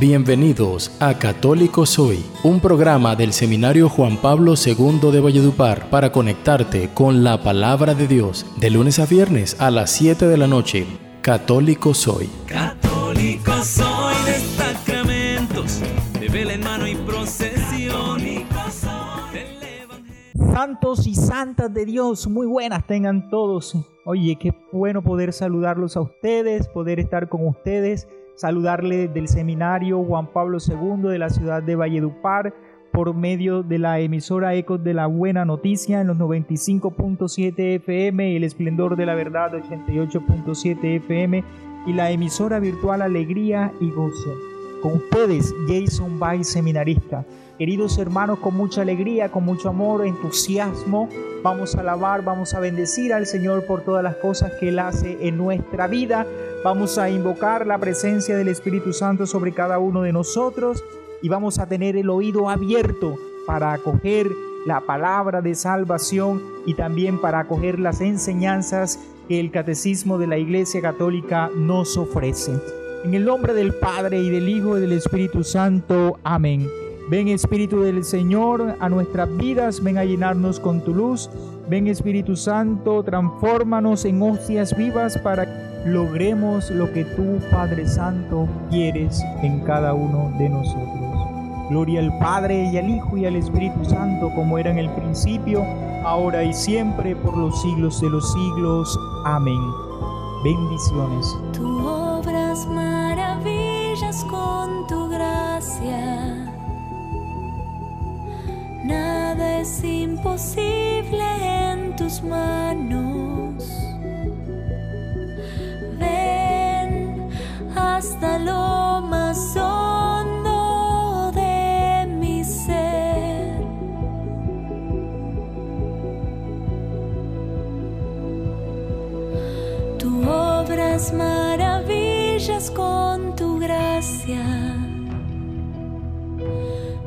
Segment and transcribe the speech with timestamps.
[0.00, 6.90] Bienvenidos a Católico Soy, un programa del Seminario Juan Pablo II de Valledupar para conectarte
[6.94, 10.86] con la palabra de Dios de lunes a viernes a las 7 de la noche.
[11.20, 12.30] Católico Soy.
[12.46, 15.80] Católico soy de sacramentos,
[16.20, 18.18] de vela en mano y procesión.
[20.58, 23.76] Santos y santas de Dios, muy buenas tengan todos.
[24.04, 28.08] Oye, qué bueno poder saludarlos a ustedes, poder estar con ustedes,
[28.38, 32.54] saludarle del seminario Juan Pablo II de la ciudad de Valledupar
[32.92, 38.44] por medio de la emisora Ecos de la Buena Noticia en los 95.7 FM el
[38.44, 41.42] Esplendor de la Verdad 88.7 FM
[41.86, 44.34] y la emisora virtual Alegría y Gozo.
[44.82, 47.24] Con ustedes, Jason Bay, seminarista.
[47.58, 51.08] Queridos hermanos, con mucha alegría, con mucho amor, entusiasmo,
[51.42, 55.26] vamos a alabar, vamos a bendecir al Señor por todas las cosas que Él hace
[55.26, 56.24] en nuestra vida.
[56.64, 60.84] Vamos a invocar la presencia del Espíritu Santo sobre cada uno de nosotros
[61.22, 63.14] y vamos a tener el oído abierto
[63.46, 64.26] para acoger
[64.66, 70.36] la palabra de salvación y también para acoger las enseñanzas que el Catecismo de la
[70.36, 72.52] Iglesia Católica nos ofrece.
[73.04, 76.18] En el nombre del Padre y del Hijo y del Espíritu Santo.
[76.24, 76.68] Amén.
[77.08, 81.30] Ven Espíritu del Señor a nuestras vidas, ven a llenarnos con tu luz.
[81.68, 89.22] Ven Espíritu Santo, transfórmanos en hostias vivas para logremos lo que tú, Padre Santo, quieres
[89.42, 91.68] en cada uno de nosotros.
[91.70, 95.62] Gloria al Padre y al Hijo y al Espíritu Santo, como era en el principio,
[96.04, 98.98] ahora y siempre, por los siglos de los siglos.
[99.24, 99.60] Amén.
[100.44, 101.36] Bendiciones.
[101.52, 106.54] Tú obras maravillas con tu gracia.
[108.84, 113.17] Nada es imposible en tus manos.
[117.98, 123.60] Hasta lo más hondo de mi ser.
[129.98, 134.44] Tú obras maravillas con tu gracia.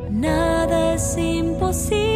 [0.10, 2.11] Nada es imposible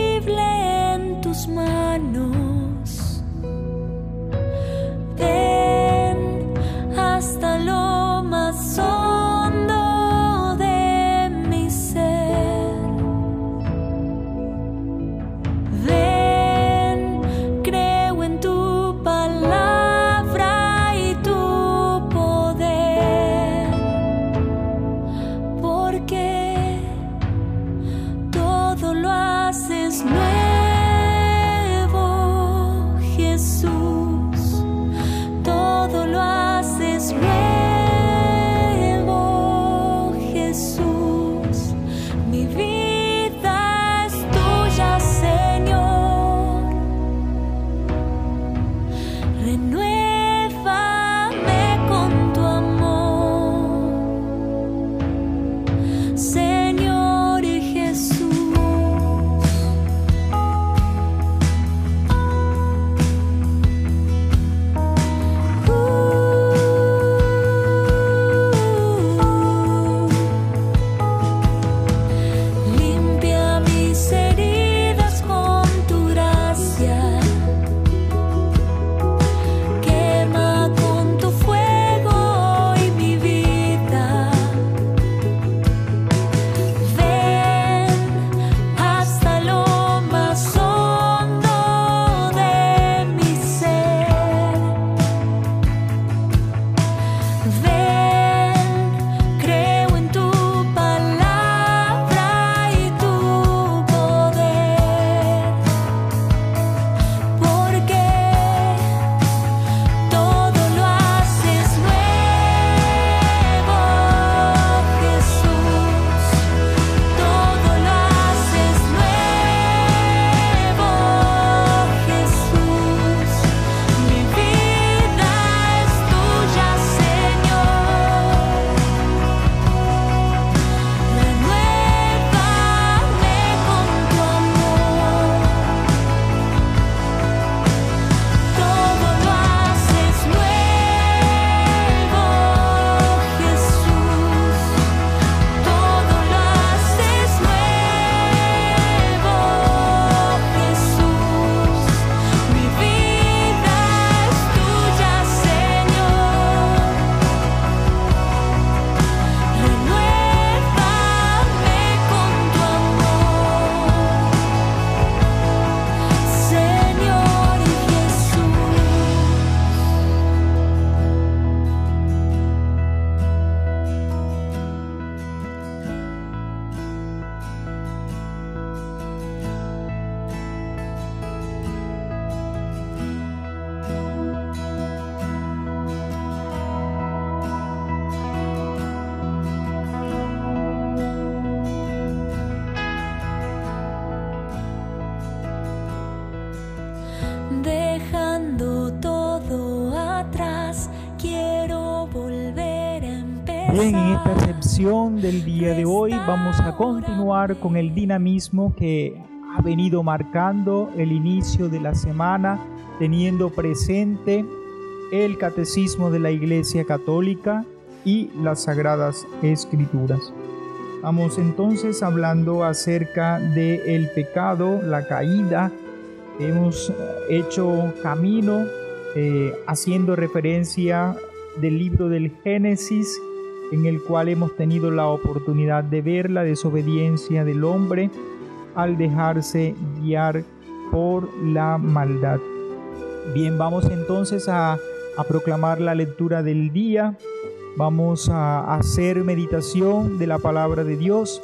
[204.85, 209.19] del día de hoy vamos a continuar con el dinamismo que
[209.57, 212.63] ha venido marcando el inicio de la semana,
[212.99, 214.45] teniendo presente
[215.11, 217.65] el catecismo de la Iglesia Católica
[218.03, 220.31] y las Sagradas Escrituras.
[221.01, 225.71] Vamos entonces hablando acerca del el pecado, la caída.
[226.39, 226.93] Hemos
[227.31, 228.67] hecho camino
[229.15, 231.15] eh, haciendo referencia
[231.59, 233.19] del libro del Génesis,
[233.71, 238.09] en el cual hemos tenido la oportunidad de ver la desobediencia del hombre
[238.75, 240.43] al dejarse guiar
[240.91, 242.39] por la maldad.
[243.33, 244.77] Bien, vamos entonces a,
[245.27, 247.17] proclamar la lectura del día.
[247.77, 251.41] Vamos a hacer meditación de la palabra de Dios.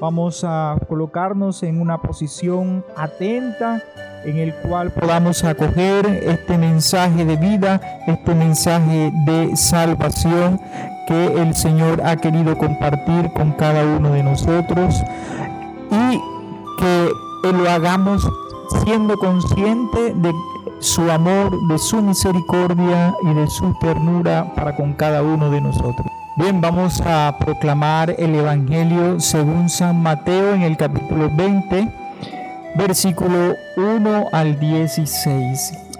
[0.00, 3.82] Vamos a colocarnos en una posición atenta
[4.24, 10.60] en el cual podamos acoger este mensaje de vida, este mensaje de salvación
[11.08, 15.02] que el Señor ha querido compartir con cada uno de nosotros
[15.90, 16.20] y
[16.78, 17.10] que
[17.50, 18.28] lo hagamos
[18.84, 20.34] siendo consciente de
[20.80, 26.06] su amor, de su misericordia y de su ternura para con cada uno de nosotros.
[26.36, 31.88] Bien, vamos a proclamar el Evangelio según San Mateo en el capítulo 20
[32.76, 35.87] versículo 1 al 16.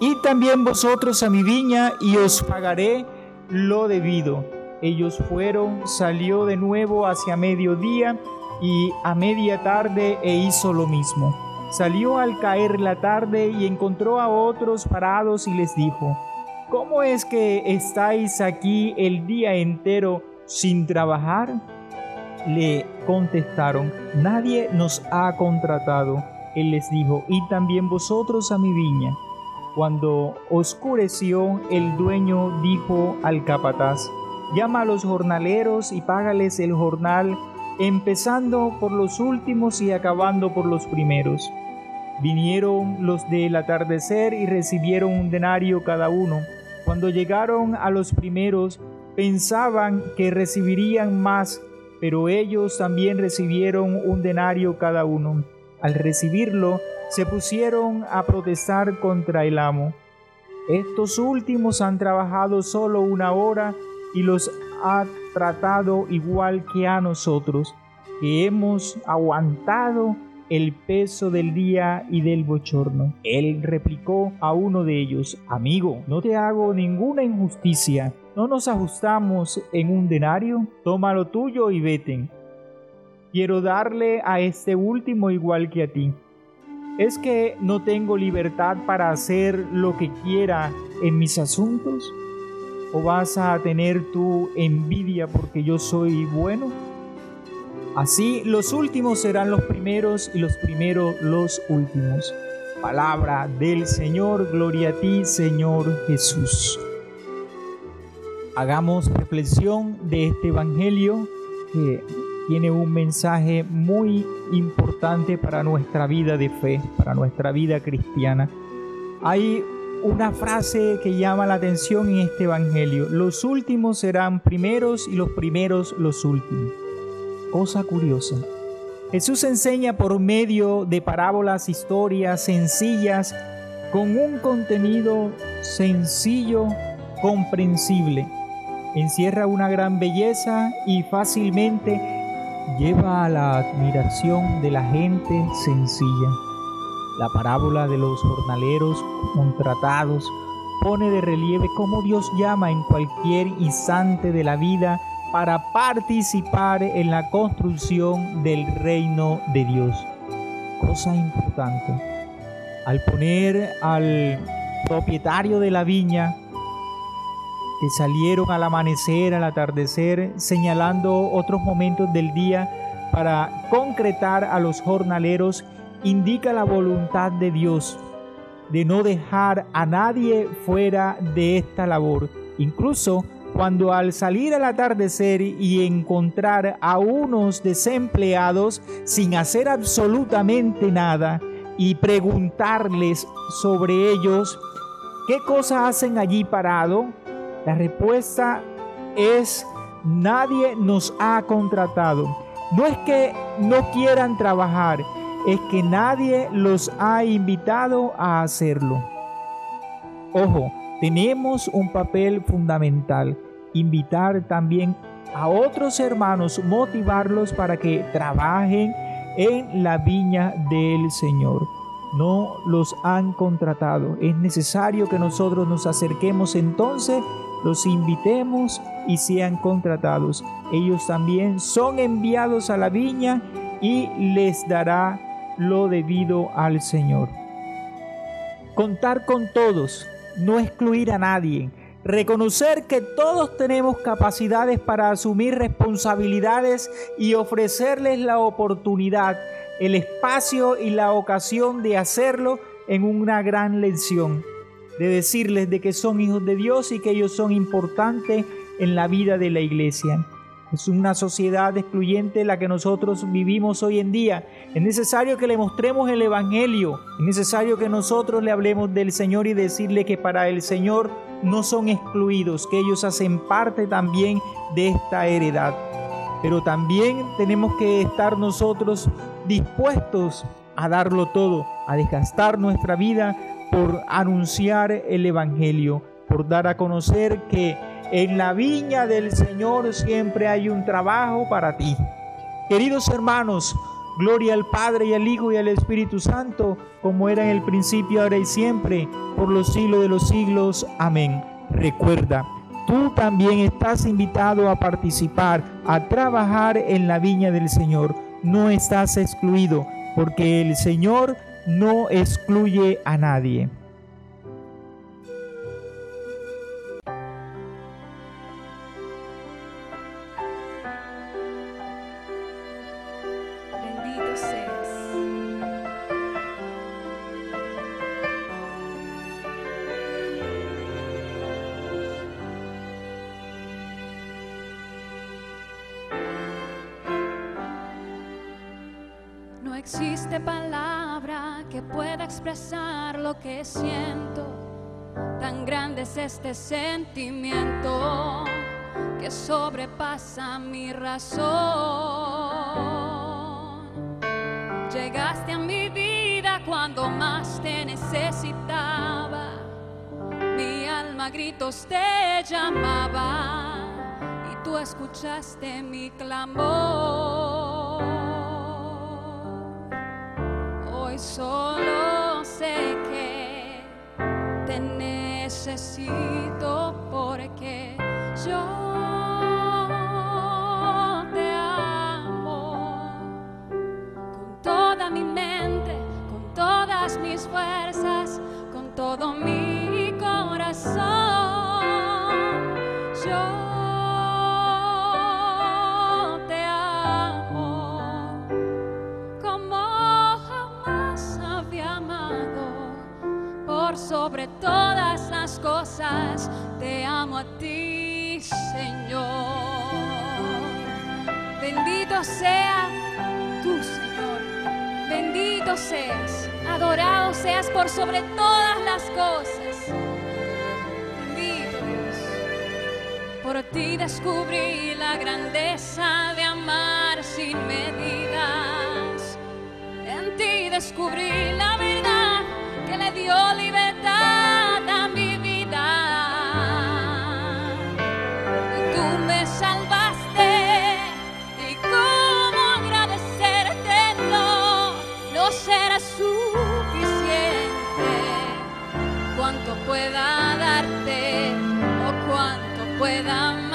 [0.00, 3.04] y también vosotros a mi viña y os pagaré
[3.48, 4.44] lo debido.
[4.80, 8.16] Ellos fueron, salió de nuevo hacia mediodía
[8.62, 11.34] y a media tarde e hizo lo mismo.
[11.70, 16.16] Salió al caer la tarde y encontró a otros parados y les dijo,
[16.70, 21.54] ¿cómo es que estáis aquí el día entero sin trabajar?
[22.46, 26.24] Le contestaron, nadie nos ha contratado.
[26.54, 29.12] Él les dijo, y también vosotros a mi viña.
[29.78, 34.10] Cuando oscureció, el dueño dijo al capataz,
[34.56, 37.38] llama a los jornaleros y págales el jornal,
[37.78, 41.48] empezando por los últimos y acabando por los primeros.
[42.20, 46.40] Vinieron los del atardecer y recibieron un denario cada uno.
[46.84, 48.80] Cuando llegaron a los primeros,
[49.14, 51.62] pensaban que recibirían más,
[52.00, 55.44] pero ellos también recibieron un denario cada uno.
[55.80, 56.80] Al recibirlo,
[57.10, 59.94] se pusieron a protestar contra el amo.
[60.68, 63.74] Estos últimos han trabajado solo una hora
[64.14, 64.50] y los
[64.82, 67.74] ha tratado igual que a nosotros,
[68.20, 70.16] que hemos aguantado
[70.50, 73.14] el peso del día y del bochorno.
[73.22, 78.12] Él replicó a uno de ellos, amigo, no te hago ninguna injusticia.
[78.34, 80.66] ¿No nos ajustamos en un denario?
[80.84, 82.28] Toma lo tuyo y vete.
[83.30, 86.14] Quiero darle a este último igual que a ti.
[86.98, 92.10] ¿Es que no tengo libertad para hacer lo que quiera en mis asuntos?
[92.94, 96.72] ¿O vas a tener tu envidia porque yo soy bueno?
[97.96, 102.34] Así los últimos serán los primeros y los primeros los últimos.
[102.80, 106.80] Palabra del Señor, gloria a ti Señor Jesús.
[108.56, 111.28] Hagamos reflexión de este Evangelio
[111.72, 112.02] que
[112.48, 118.48] tiene un mensaje muy importante para nuestra vida de fe, para nuestra vida cristiana.
[119.22, 119.62] Hay
[120.02, 123.06] una frase que llama la atención en este Evangelio.
[123.10, 126.72] Los últimos serán primeros y los primeros los últimos.
[127.52, 128.36] Cosa curiosa.
[129.12, 133.34] Jesús enseña por medio de parábolas, historias sencillas,
[133.92, 136.66] con un contenido sencillo,
[137.20, 138.26] comprensible.
[138.94, 142.17] Encierra una gran belleza y fácilmente
[142.78, 146.28] lleva a la admiración de la gente sencilla.
[147.18, 150.24] La parábola de los jornaleros contratados
[150.82, 155.00] pone de relieve cómo Dios llama en cualquier instante de la vida
[155.32, 159.96] para participar en la construcción del reino de Dios.
[160.80, 162.02] Cosa importante.
[162.86, 164.38] Al poner al
[164.86, 166.34] propietario de la viña
[167.80, 172.68] que salieron al amanecer, al atardecer, señalando otros momentos del día
[173.12, 175.64] para concretar a los jornaleros,
[176.04, 177.98] indica la voluntad de Dios
[178.70, 182.28] de no dejar a nadie fuera de esta labor.
[182.58, 191.40] Incluso cuando al salir al atardecer y encontrar a unos desempleados sin hacer absolutamente nada
[191.78, 193.26] y preguntarles
[193.62, 194.58] sobre ellos,
[195.26, 197.06] ¿qué cosa hacen allí parado?
[197.66, 198.62] La respuesta
[199.16, 199.66] es,
[200.04, 202.26] nadie nos ha contratado.
[202.76, 205.00] No es que no quieran trabajar,
[205.46, 209.02] es que nadie los ha invitado a hacerlo.
[210.32, 213.38] Ojo, tenemos un papel fundamental,
[213.72, 214.94] invitar también
[215.34, 218.92] a otros hermanos, motivarlos para que trabajen
[219.36, 221.62] en la viña del Señor.
[222.16, 224.16] No los han contratado.
[224.20, 227.22] Es necesario que nosotros nos acerquemos entonces,
[227.64, 230.44] los invitemos y sean contratados.
[230.72, 233.42] Ellos también son enviados a la viña
[233.80, 235.20] y les dará
[235.58, 237.28] lo debido al Señor.
[238.74, 241.70] Contar con todos, no excluir a nadie,
[242.04, 249.36] reconocer que todos tenemos capacidades para asumir responsabilidades y ofrecerles la oportunidad,
[249.80, 254.44] el espacio y la ocasión de hacerlo en una gran lección,
[254.98, 258.44] de decirles de que son hijos de Dios y que ellos son importantes
[258.78, 260.26] en la vida de la iglesia.
[260.72, 264.46] Es una sociedad excluyente la que nosotros vivimos hoy en día.
[264.74, 267.00] Es necesario que le mostremos el Evangelio.
[267.18, 271.10] Es necesario que nosotros le hablemos del Señor y decirle que para el Señor
[271.42, 274.40] no son excluidos, que ellos hacen parte también
[274.74, 275.74] de esta heredad.
[276.42, 279.08] Pero también tenemos que estar nosotros
[279.46, 280.44] dispuestos
[280.76, 283.36] a darlo todo, a desgastar nuestra vida
[283.70, 287.76] por anunciar el Evangelio, por dar a conocer que
[288.12, 291.96] en la viña del Señor siempre hay un trabajo para ti.
[292.68, 293.74] Queridos hermanos,
[294.18, 298.22] gloria al Padre y al Hijo y al Espíritu Santo, como era en el principio,
[298.22, 300.86] ahora y siempre, por los siglos de los siglos.
[300.98, 301.42] Amén.
[301.70, 302.44] Recuerda,
[302.86, 308.14] tú también estás invitado a participar, a trabajar en la viña del Señor.
[308.42, 311.36] No estás excluido, porque el Señor
[311.68, 313.68] no excluye a nadie.
[346.48, 348.44] Este sentimiento
[349.20, 351.42] que sobrepasa mi razón.
[354.90, 359.50] Llegaste a mi vida cuando más te necesitaba.
[360.56, 363.84] Mi alma gritos te llamaba
[364.50, 368.02] y tú escuchaste mi clamor.
[370.94, 371.67] Hoy solo
[375.68, 377.94] necesito porque
[378.46, 378.62] yo
[381.34, 383.12] te amo
[384.08, 385.94] con toda mi mente,
[386.30, 388.40] con todas mis fuerzas,
[388.72, 391.04] con todo mi corazón.
[393.26, 393.44] Yo
[396.48, 398.00] te amo
[399.42, 399.76] como
[400.48, 402.38] jamás había amado.
[403.66, 405.27] Por sobre todas
[406.78, 409.18] te amo a ti, Señor.
[411.60, 412.88] Bendito sea
[413.64, 414.40] tú, Señor.
[415.08, 416.48] Bendito seas.
[416.68, 419.92] Adorado seas por sobre todas las cosas.
[421.34, 422.16] Bendito Dios.
[423.42, 429.36] Por ti descubrí la grandeza de amar sin medidas.
[430.06, 432.42] En ti descubrí la verdad
[432.86, 434.37] que le dio libertad
[449.88, 451.50] pueda darte
[452.06, 453.67] o cuanto pueda.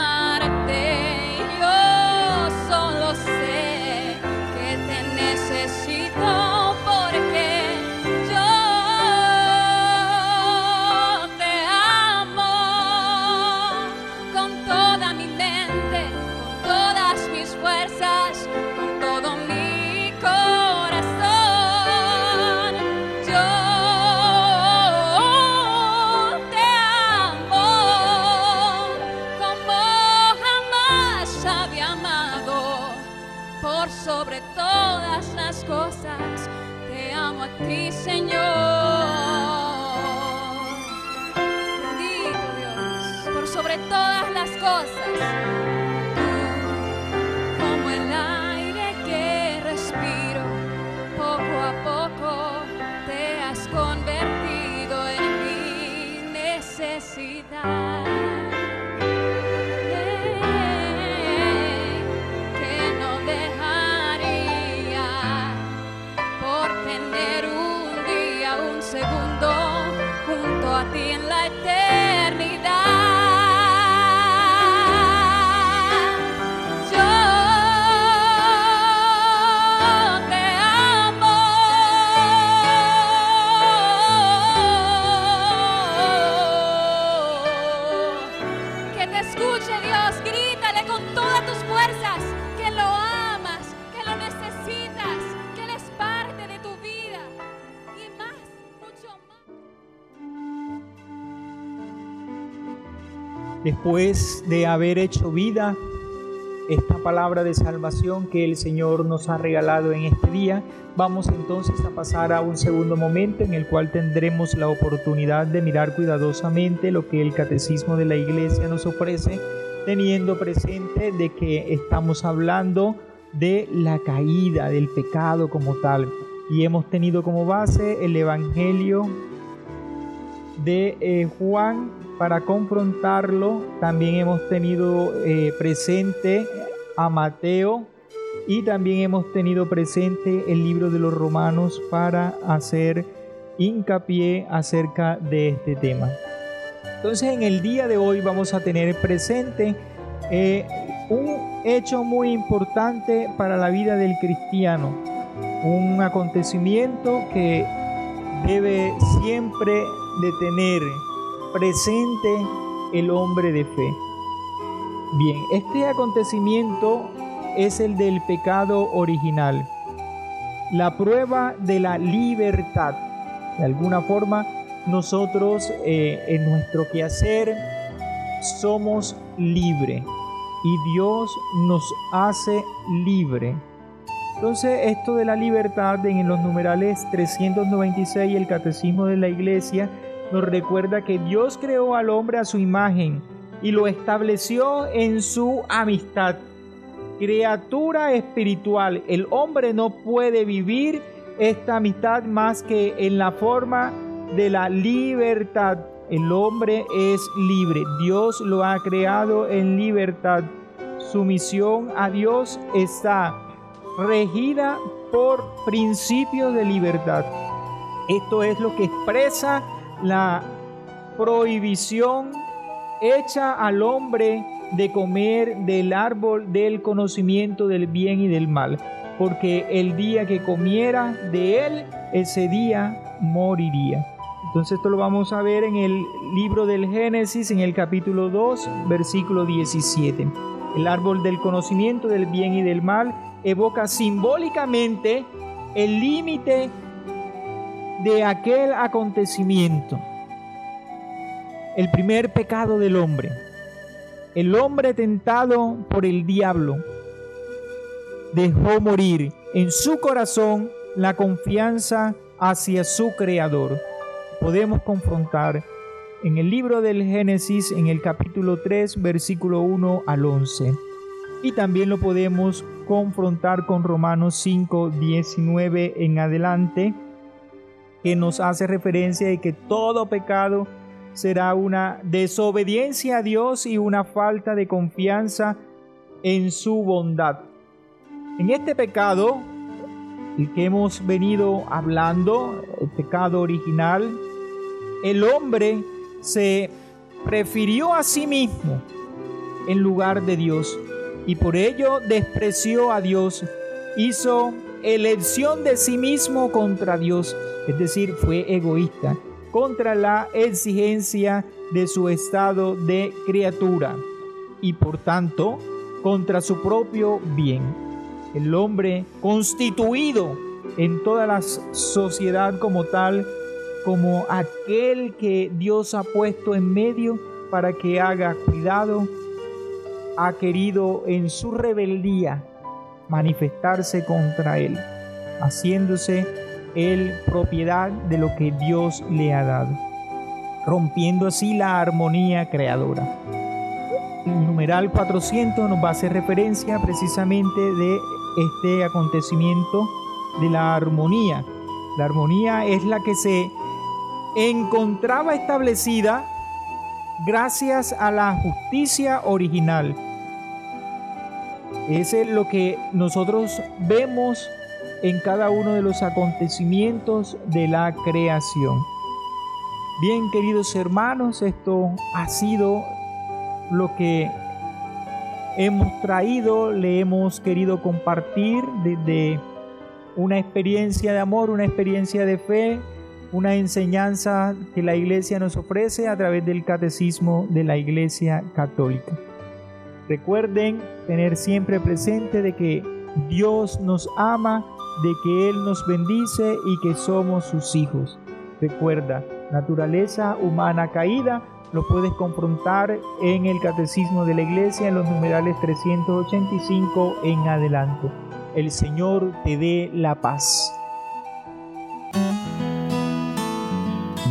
[103.83, 105.75] Después de haber hecho vida,
[106.69, 110.63] esta palabra de salvación que el Señor nos ha regalado en este día,
[110.95, 115.61] vamos entonces a pasar a un segundo momento en el cual tendremos la oportunidad de
[115.61, 119.37] mirar cuidadosamente lo que el catecismo de la iglesia nos ofrece,
[119.85, 122.95] teniendo presente de que estamos hablando
[123.33, 126.07] de la caída, del pecado como tal.
[126.49, 129.09] Y hemos tenido como base el Evangelio
[130.63, 133.61] de eh, Juan para confrontarlo.
[133.79, 136.47] También hemos tenido eh, presente
[136.97, 137.85] a Mateo
[138.47, 143.05] y también hemos tenido presente el libro de los romanos para hacer
[143.57, 146.09] hincapié acerca de este tema.
[146.97, 149.75] Entonces en el día de hoy vamos a tener presente
[150.31, 150.65] eh,
[151.09, 154.95] un hecho muy importante para la vida del cristiano,
[155.63, 157.65] un acontecimiento que
[158.45, 159.73] debe siempre
[160.21, 160.81] de tener
[161.53, 162.45] presente
[162.93, 163.95] el hombre de fe.
[165.17, 167.11] Bien, este acontecimiento
[167.55, 169.67] es el del pecado original,
[170.71, 172.95] la prueba de la libertad.
[173.59, 174.47] De alguna forma,
[174.87, 177.55] nosotros eh, en nuestro quehacer
[178.59, 180.03] somos libres
[180.63, 181.29] y Dios
[181.67, 182.63] nos hace
[183.05, 183.55] libre.
[184.35, 189.89] Entonces, esto de la libertad en los numerales 396 el Catecismo de la Iglesia
[190.33, 193.21] nos recuerda que Dios creó al hombre a su imagen
[193.61, 196.37] y lo estableció en su amistad.
[197.19, 201.03] Criatura espiritual, el hombre no puede vivir
[201.37, 203.93] esta amistad más que en la forma
[204.35, 205.77] de la libertad.
[206.09, 210.43] El hombre es libre, Dios lo ha creado en libertad.
[210.97, 213.35] Su misión a Dios está
[213.99, 214.79] regida
[215.11, 217.23] por principios de libertad.
[218.09, 219.63] Esto es lo que expresa
[220.03, 220.43] la
[221.17, 222.31] prohibición
[223.01, 228.77] hecha al hombre de comer del árbol del conocimiento del bien y del mal,
[229.17, 234.05] porque el día que comiera de él, ese día moriría.
[234.47, 236.03] Entonces esto lo vamos a ver en el
[236.35, 240.27] libro del Génesis, en el capítulo 2, versículo 17.
[240.75, 243.13] El árbol del conocimiento del bien y del mal
[243.43, 245.25] evoca simbólicamente
[245.75, 246.69] el límite
[248.03, 249.99] de aquel acontecimiento.
[251.77, 253.31] El primer pecado del hombre.
[254.35, 256.77] El hombre tentado por el diablo
[258.33, 263.79] dejó morir en su corazón la confianza hacia su creador.
[264.39, 265.63] Podemos confrontar
[266.23, 270.73] en el libro del Génesis, en el capítulo 3, versículo 1 al 11.
[271.43, 276.93] Y también lo podemos confrontar con Romanos 5, 19 en adelante,
[278.03, 280.67] que nos hace referencia de que todo pecado
[281.13, 285.55] será una desobediencia a Dios y una falta de confianza
[286.21, 287.39] en su bondad.
[288.39, 289.37] En este pecado,
[290.37, 294.11] el que hemos venido hablando, el pecado original,
[295.03, 295.83] el hombre
[296.21, 296.69] se
[297.23, 298.81] prefirió a sí mismo
[299.67, 300.77] en lugar de Dios
[301.25, 303.45] y por ello despreció a Dios,
[303.95, 307.35] hizo elección de sí mismo contra Dios,
[307.67, 309.15] es decir, fue egoísta,
[309.51, 313.95] contra la exigencia de su estado de criatura
[314.61, 315.59] y por tanto
[316.01, 317.61] contra su propio bien.
[318.33, 320.35] El hombre constituido
[320.77, 323.27] en toda la sociedad como tal,
[323.85, 327.19] como aquel que Dios ha puesto en medio
[327.51, 329.07] para que haga cuidado,
[330.17, 332.43] ha querido en su rebeldía
[333.07, 334.77] manifestarse contra él,
[335.41, 336.25] haciéndose
[336.75, 339.77] él propiedad de lo que Dios le ha dado,
[340.65, 343.19] rompiendo así la armonía creadora.
[344.25, 347.97] El numeral 400 nos va a hacer referencia precisamente de
[348.37, 349.87] este acontecimiento
[350.41, 351.43] de la armonía.
[351.97, 353.51] La armonía es la que se
[354.35, 356.25] encontraba establecida
[357.25, 359.95] gracias a la justicia original.
[361.89, 364.47] Ese es lo que nosotros vemos
[365.03, 368.79] en cada uno de los acontecimientos de la creación.
[370.01, 372.83] Bien, queridos hermanos, esto ha sido
[373.69, 374.31] lo que
[375.57, 379.39] hemos traído, le hemos querido compartir desde
[380.15, 382.79] una experiencia de amor, una experiencia de fe,
[383.31, 389.17] una enseñanza que la iglesia nos ofrece a través del catecismo de la iglesia católica.
[390.07, 392.83] Recuerden tener siempre presente de que
[393.29, 394.65] Dios nos ama,
[395.01, 398.19] de que Él nos bendice y que somos sus hijos.
[398.61, 401.41] Recuerda, naturaleza humana caída,
[401.73, 408.11] lo puedes confrontar en el Catecismo de la Iglesia en los numerales 385 en adelante.
[408.55, 410.71] El Señor te dé la paz.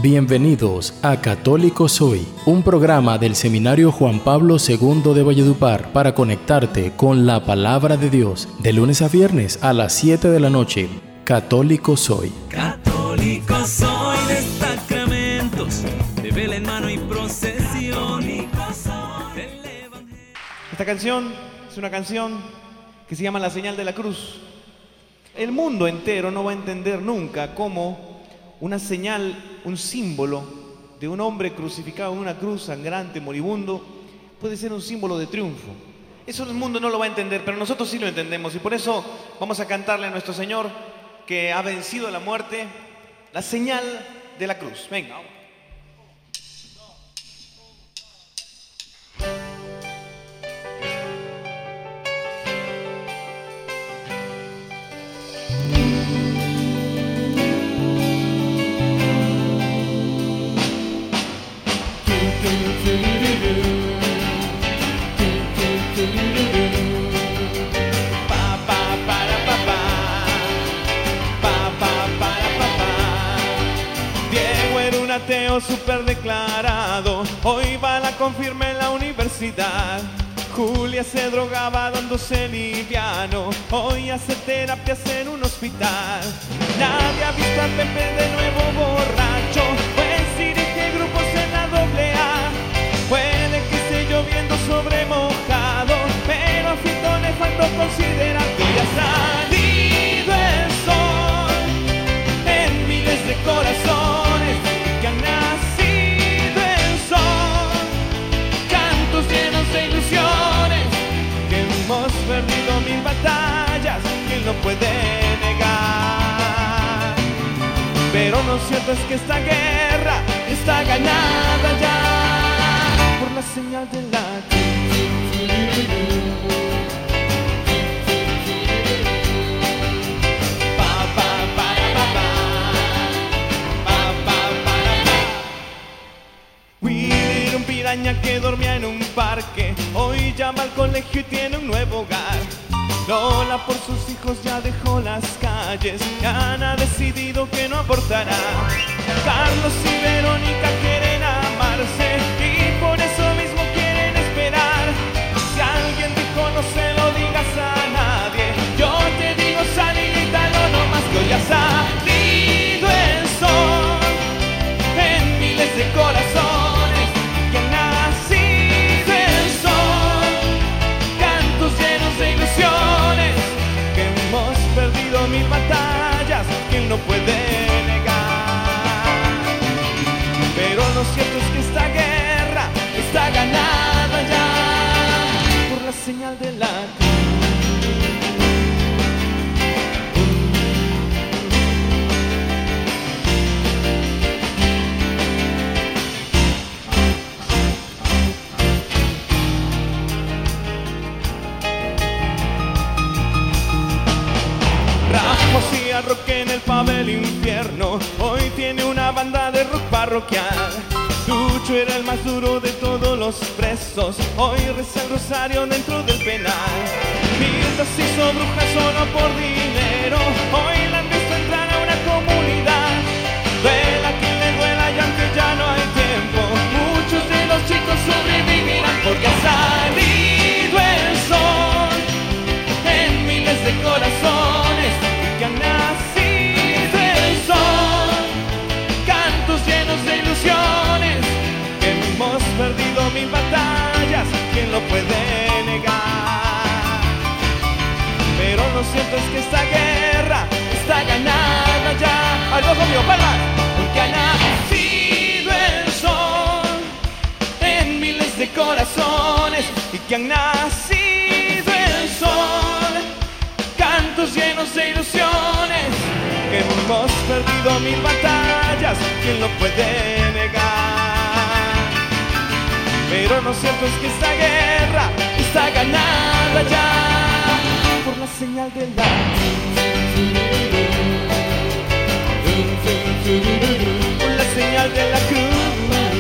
[0.03, 6.91] Bienvenidos a Católico Soy, un programa del Seminario Juan Pablo II de Valledupar para conectarte
[6.97, 10.89] con la palabra de Dios de lunes a viernes a las 7 de la noche.
[11.23, 12.33] Católico Soy.
[12.49, 15.85] Católico soy de sacramentos,
[16.21, 18.25] de vela en mano y procesión.
[20.73, 21.33] Esta canción
[21.71, 22.41] es una canción
[23.09, 24.41] que se llama La señal de la cruz.
[25.37, 28.12] El mundo entero no va a entender nunca cómo
[28.63, 30.45] una señal, un símbolo
[31.01, 33.85] de un hombre crucificado en una cruz sangrante, moribundo,
[34.41, 35.73] puede ser un símbolo de triunfo.
[36.29, 38.73] Eso el mundo no lo va a entender, pero nosotros sí lo entendemos y por
[38.73, 39.05] eso
[39.41, 40.71] vamos a cantarle a nuestro Señor
[41.27, 42.69] que ha vencido la muerte,
[43.33, 43.83] la señal
[44.39, 44.87] de la cruz.
[44.89, 45.17] Venga.
[80.55, 83.51] Julia se drogaba dándose liviano.
[83.73, 86.21] Hoy hace terapias en un hospital.
[86.79, 89.65] Nadie ha visto a Pepe de nuevo borracho.
[89.97, 92.51] Pues dirige grupos en la doble A.
[93.09, 99.42] Puede que esté lloviendo sobre mojado, pero a Fito le faltó considerar que ya ha
[114.63, 114.91] puede
[115.41, 117.15] negar.
[118.13, 121.99] Pero lo cierto es que esta guerra está ganada ya
[123.21, 124.23] por la señal de la
[138.23, 139.75] que dormía en un parque.
[139.95, 142.52] Hoy llama al colegio y tiene un nuevo hogar.
[143.09, 146.01] Lola por sus hijos ya dejó las calles.
[146.25, 148.37] Ana ha decidido que no abortará.
[149.25, 152.42] Carlos y Verónica quieren amarse
[208.75, 210.73] tiene una banda de rock parroquial.
[211.27, 214.17] Lucho era el más duro de todos los presos.
[214.37, 216.79] Hoy reza el rosario dentro del penal.
[217.39, 220.17] Mi cuántas hizo brujas solo por dinero.
[220.57, 222.91] Hoy la han visto entrar a una comunidad.
[223.63, 226.41] Duela quien le duela y aunque ya no hay tiempo,
[226.81, 230.02] muchos de los chicos sobrevivirán porque ha
[240.43, 247.01] que hemos perdido mil batallas, ¿quién lo puede negar?
[248.39, 252.57] Pero lo cierto es que esta guerra está ganada ya.
[252.57, 253.37] Al ojo mío, palmas,
[253.77, 256.81] porque ha nacido el sol
[257.61, 262.95] en miles de corazones y que han nacido el sol.
[263.79, 265.52] Cantos llenos de ilusiones, que
[266.93, 270.63] hemos perdido mil batallas, ¿quién lo puede negar?
[273.11, 276.89] Pero lo cierto es que esta guerra está ganada ya
[278.05, 279.05] por la señal de la
[284.19, 286.12] por la señal de la cruz.